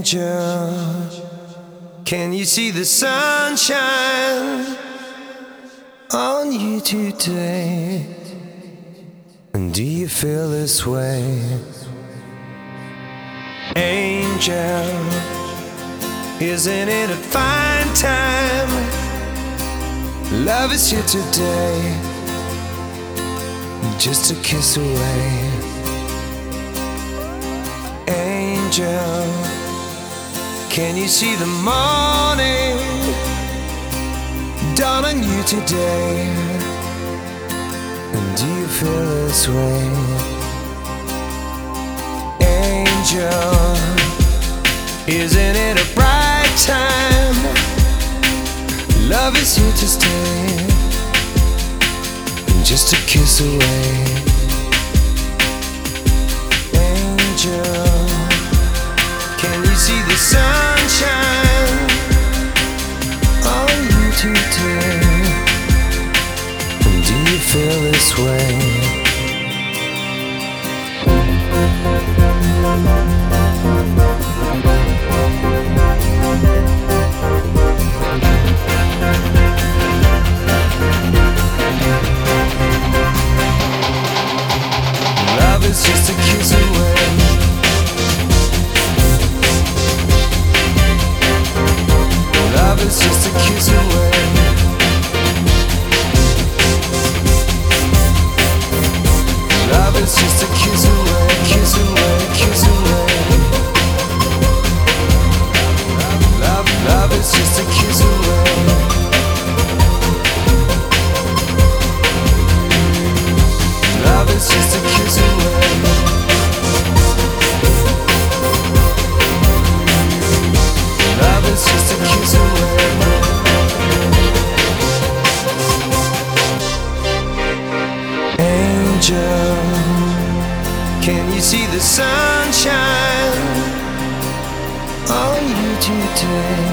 [0.00, 1.10] Angel,
[2.06, 4.78] can you see the sunshine
[6.10, 8.06] on you today?
[9.52, 11.60] And do you feel this way?
[13.76, 14.88] Angel,
[16.40, 18.70] isn't it a fine time?
[20.46, 21.94] Love is here today,
[23.98, 25.50] just a kiss away.
[28.08, 29.59] Angel,
[30.70, 32.78] can you see the morning
[34.76, 36.28] dawn on you today?
[38.14, 39.82] And do you feel this way?
[42.40, 43.74] Angel,
[45.08, 47.36] isn't it a bright time?
[49.08, 50.66] Love is here to stay,
[52.46, 54.06] and just a kiss away.
[56.74, 57.89] Angel,
[60.30, 61.90] sunshine
[63.82, 64.10] you
[67.04, 68.50] do you feel this way?
[85.38, 87.29] Love is just a kiss away.
[92.82, 94.10] Is just a kiss away.
[99.70, 103.06] Love is just a kiss away, kiss away, kiss away.
[106.40, 108.40] Love, love is just a kiss away.
[114.04, 115.60] Love is just a kiss away.
[121.20, 122.69] Love is just a kiss away.
[131.50, 133.42] See the sunshine
[135.10, 136.70] on you today?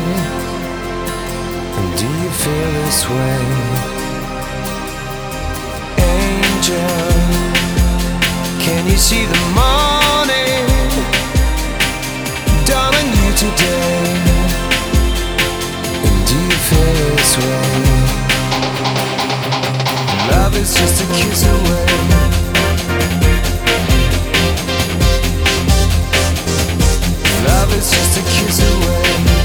[1.77, 3.41] And do you feel this way?
[5.97, 7.09] Angel,
[8.61, 10.67] can you see the morning
[12.69, 14.05] dawn on you today?
[16.07, 17.73] And do you feel this way?
[20.29, 22.47] Love is just a kiss away.
[27.77, 29.37] Is just a kiss away.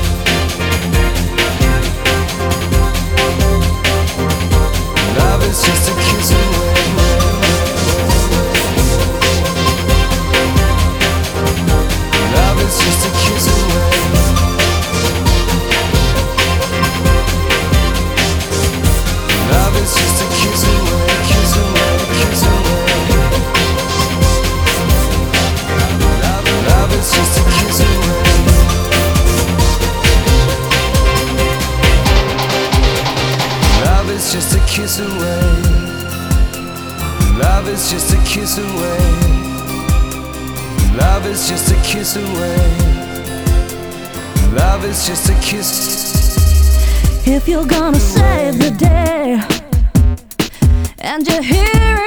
[38.32, 38.98] Kiss away.
[40.96, 42.56] Love is just a kiss away.
[44.54, 47.26] Love is just a kiss.
[47.26, 49.38] If you're gonna save the day
[51.00, 52.01] and you're hearing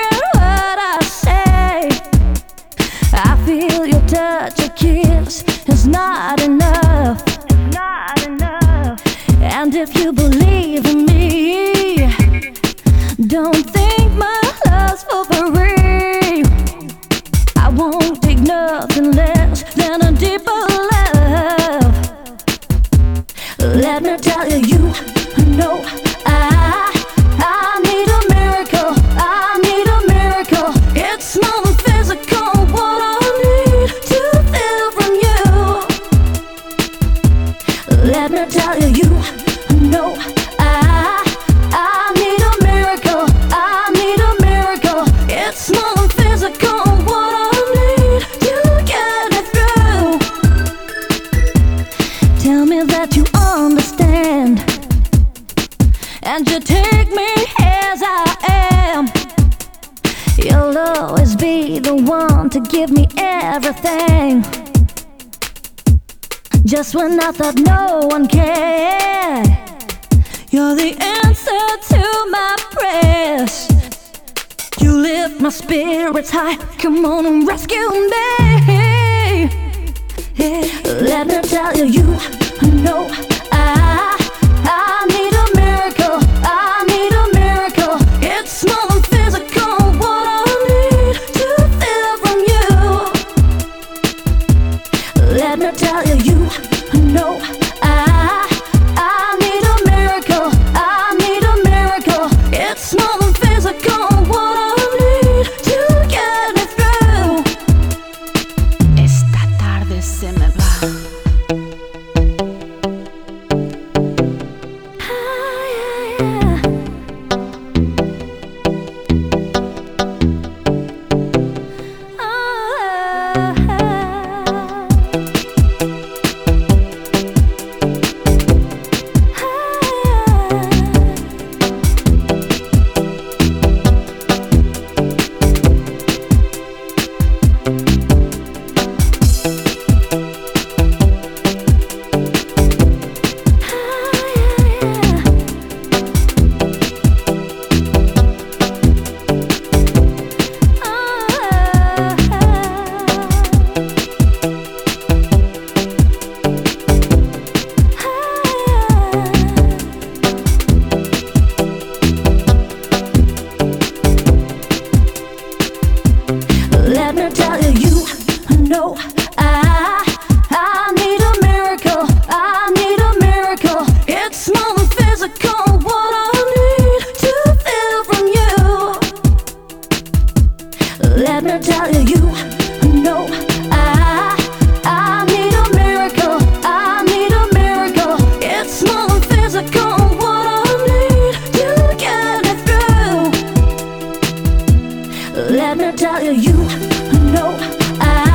[61.85, 64.41] the one to give me everything.
[66.65, 69.45] Just when I thought no one cared,
[70.49, 72.01] you're the answer to
[72.31, 73.69] my prayers.
[74.81, 76.55] You lift my spirits high.
[76.79, 79.49] Come on and rescue me.
[80.37, 80.65] Yeah.
[81.01, 83.34] Let me tell you, you know.
[196.25, 196.53] tell you,
[197.33, 197.55] know
[198.01, 198.34] I.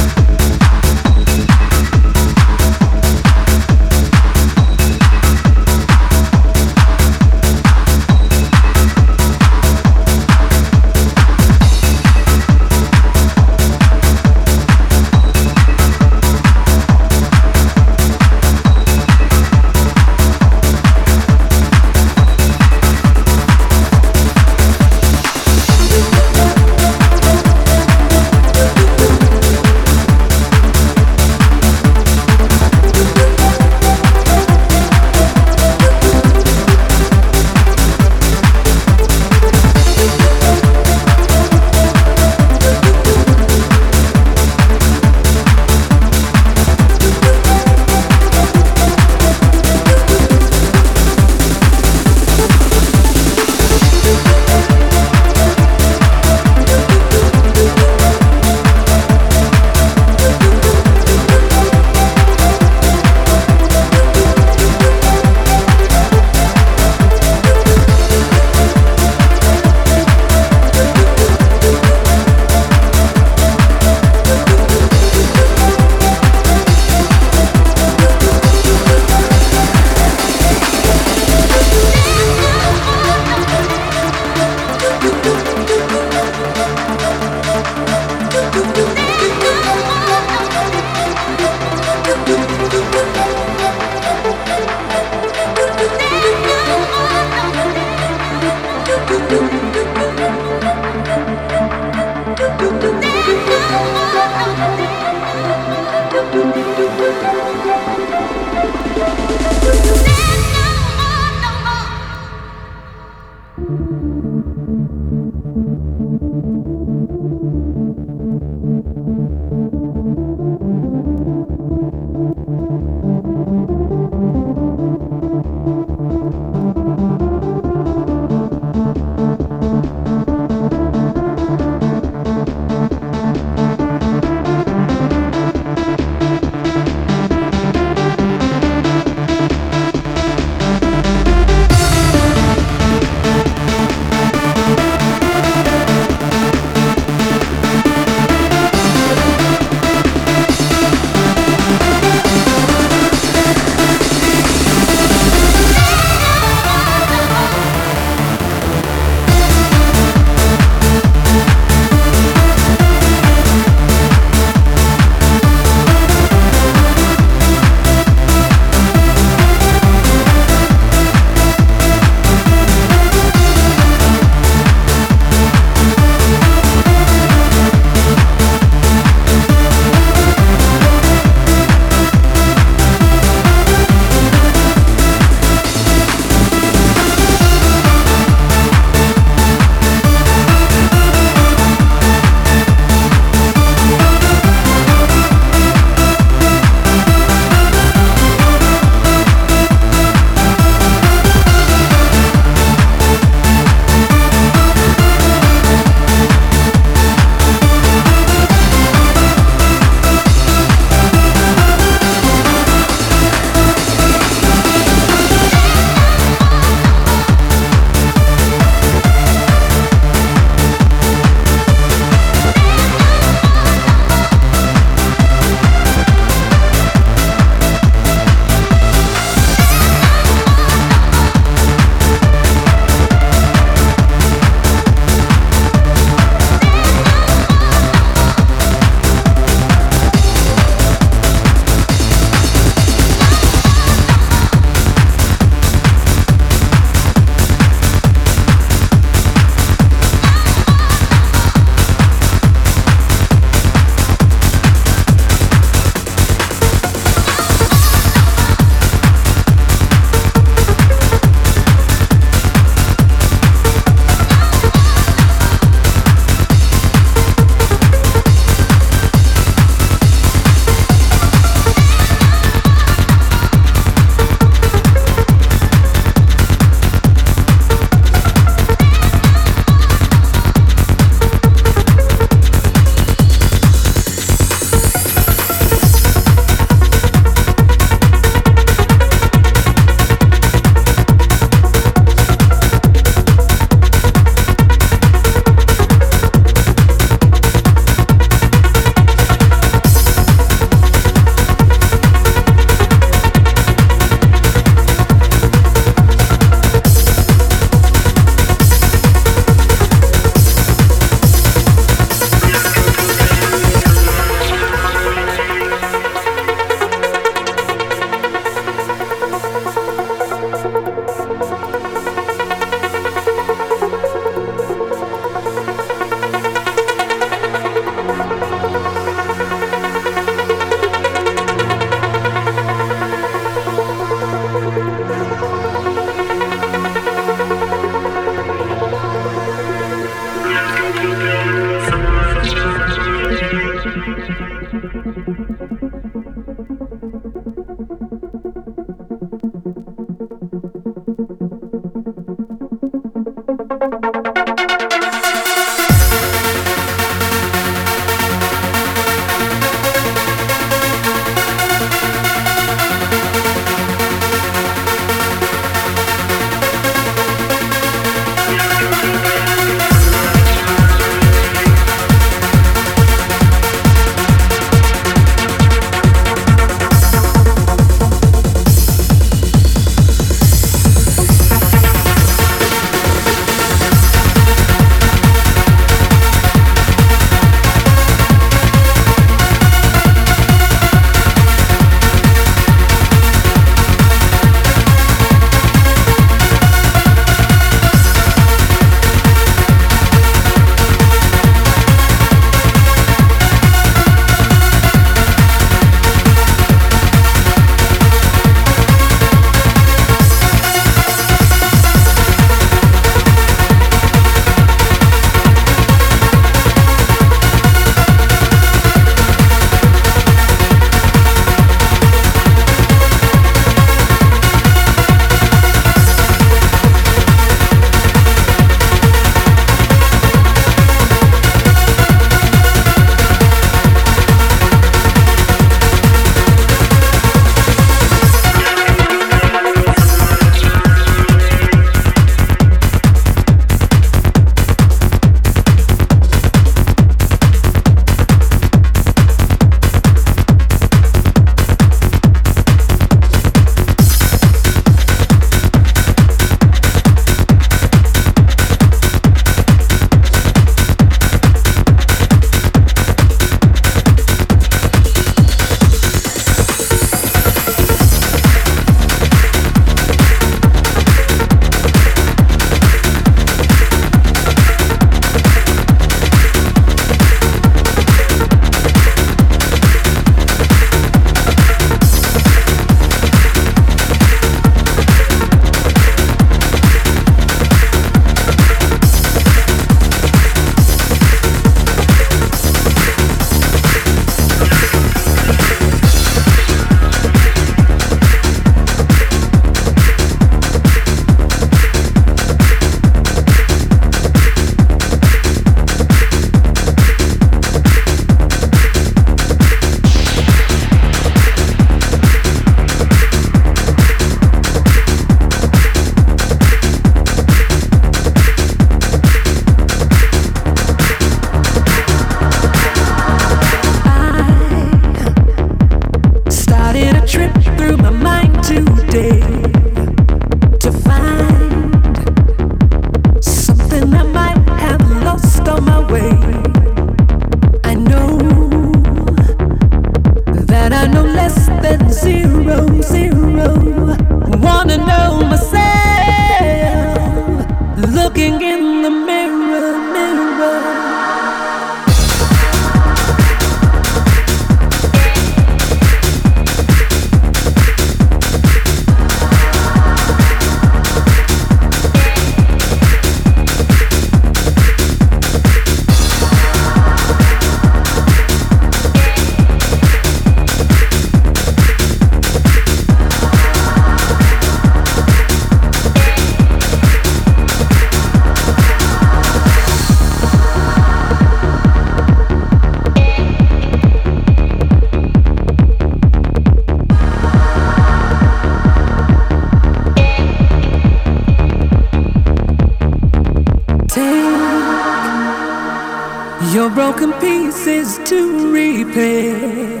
[597.40, 600.00] pieces to repair,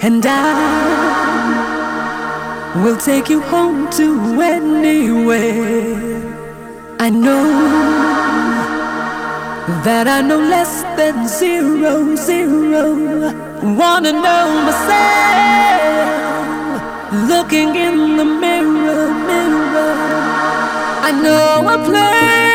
[0.00, 0.32] and I
[2.82, 6.22] will take you home to anywhere.
[6.98, 7.46] I know
[9.84, 12.84] that I know less than zero, zero.
[13.62, 16.00] Wanna know myself,
[17.28, 19.94] looking in the mirror, mirror.
[21.08, 22.45] I know I place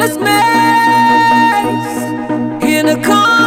[0.00, 1.88] endless maze
[2.62, 3.37] in a corner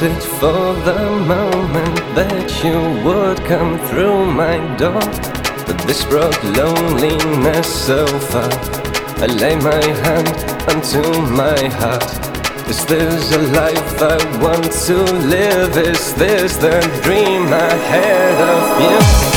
[0.00, 5.00] waited for the moment that you would come through my door.
[5.66, 8.50] But this brought loneliness so far.
[9.18, 10.28] I lay my hand
[10.68, 12.04] onto my heart.
[12.68, 14.96] Is this a life I want to
[15.28, 15.76] live?
[15.76, 19.35] Is this the dream I had of you?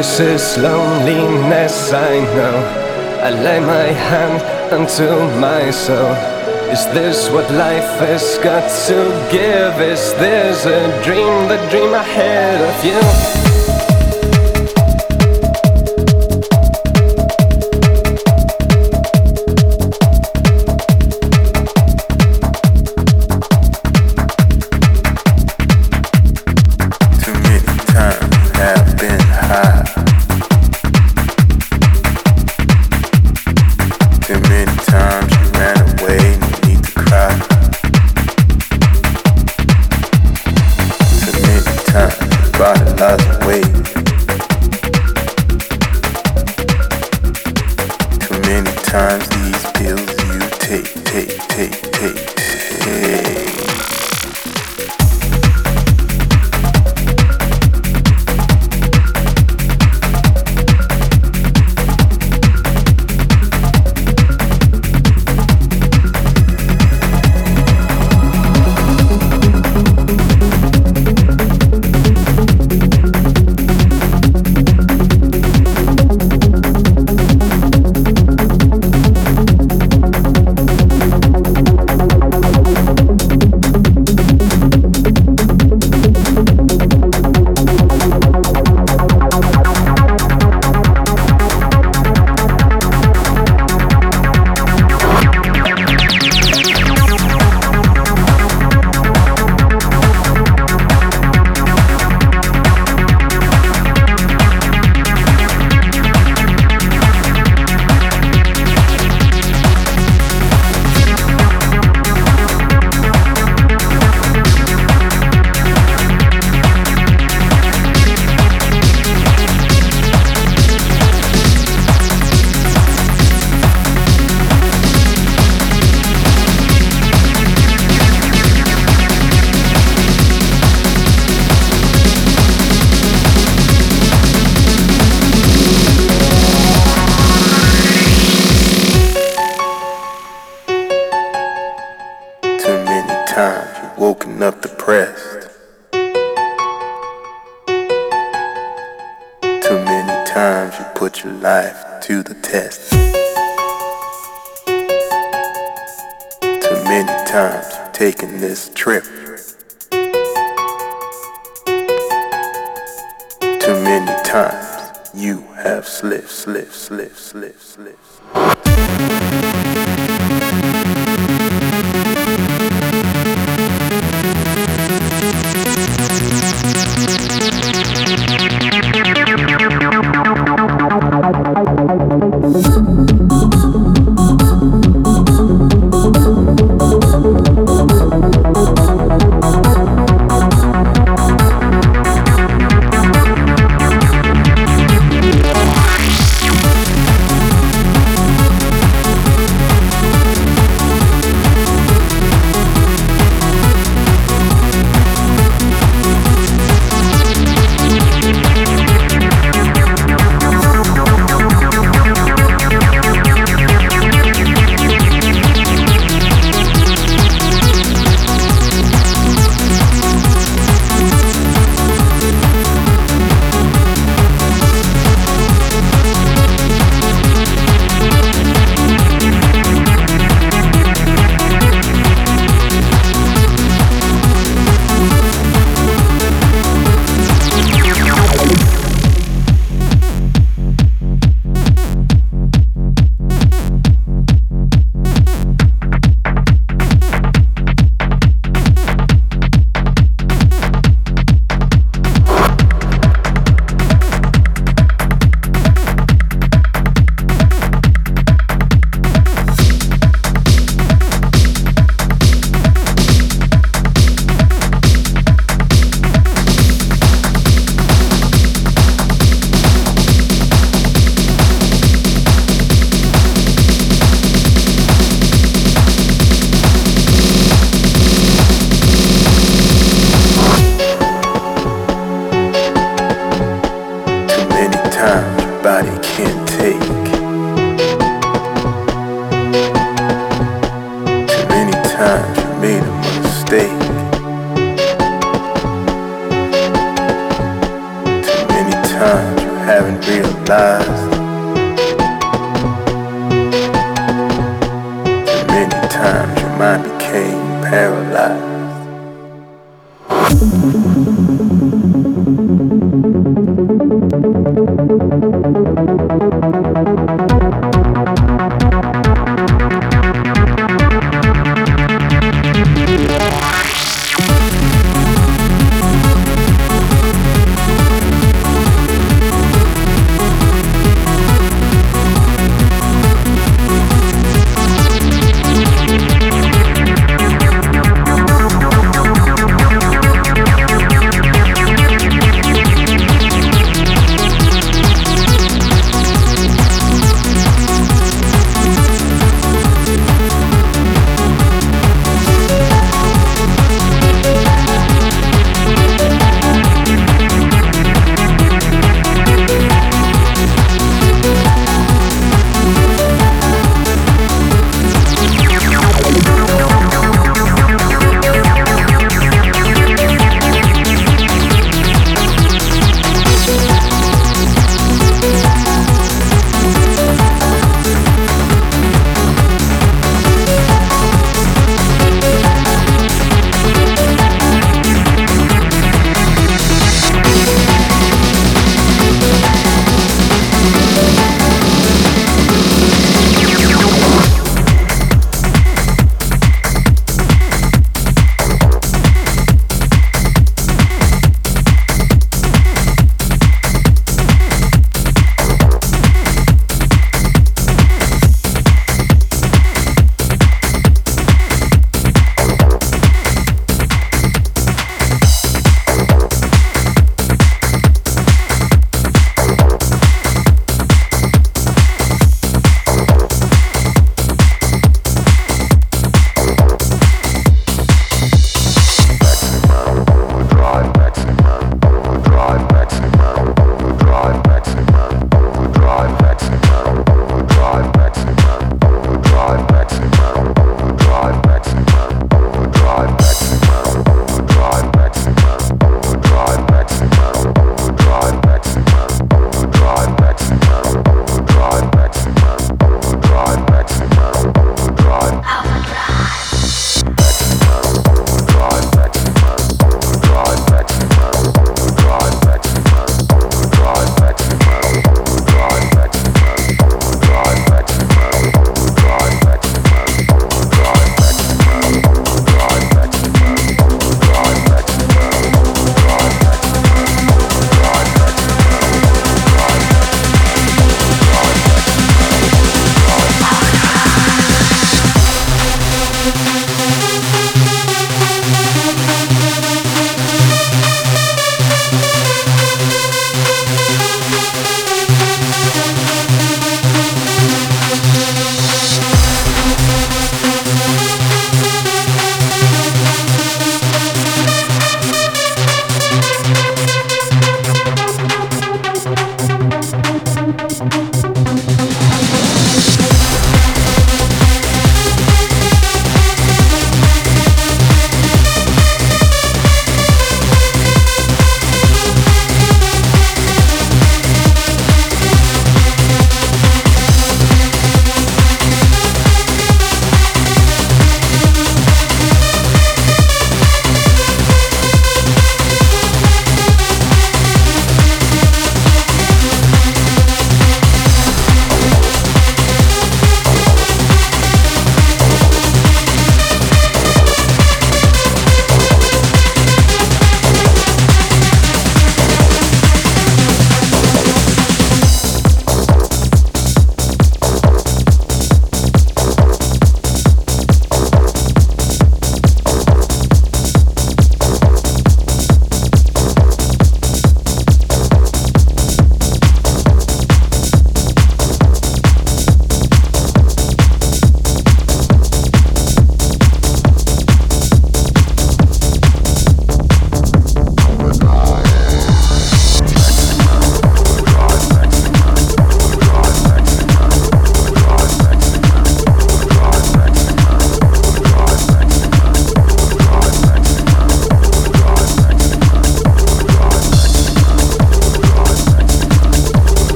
[0.00, 2.56] This is loneliness, I know.
[3.22, 4.40] I lay my hand
[4.72, 5.04] unto
[5.38, 6.14] my soul.
[6.72, 9.78] Is this what life has got to give?
[9.78, 13.39] Is this a dream, the dream ahead of you?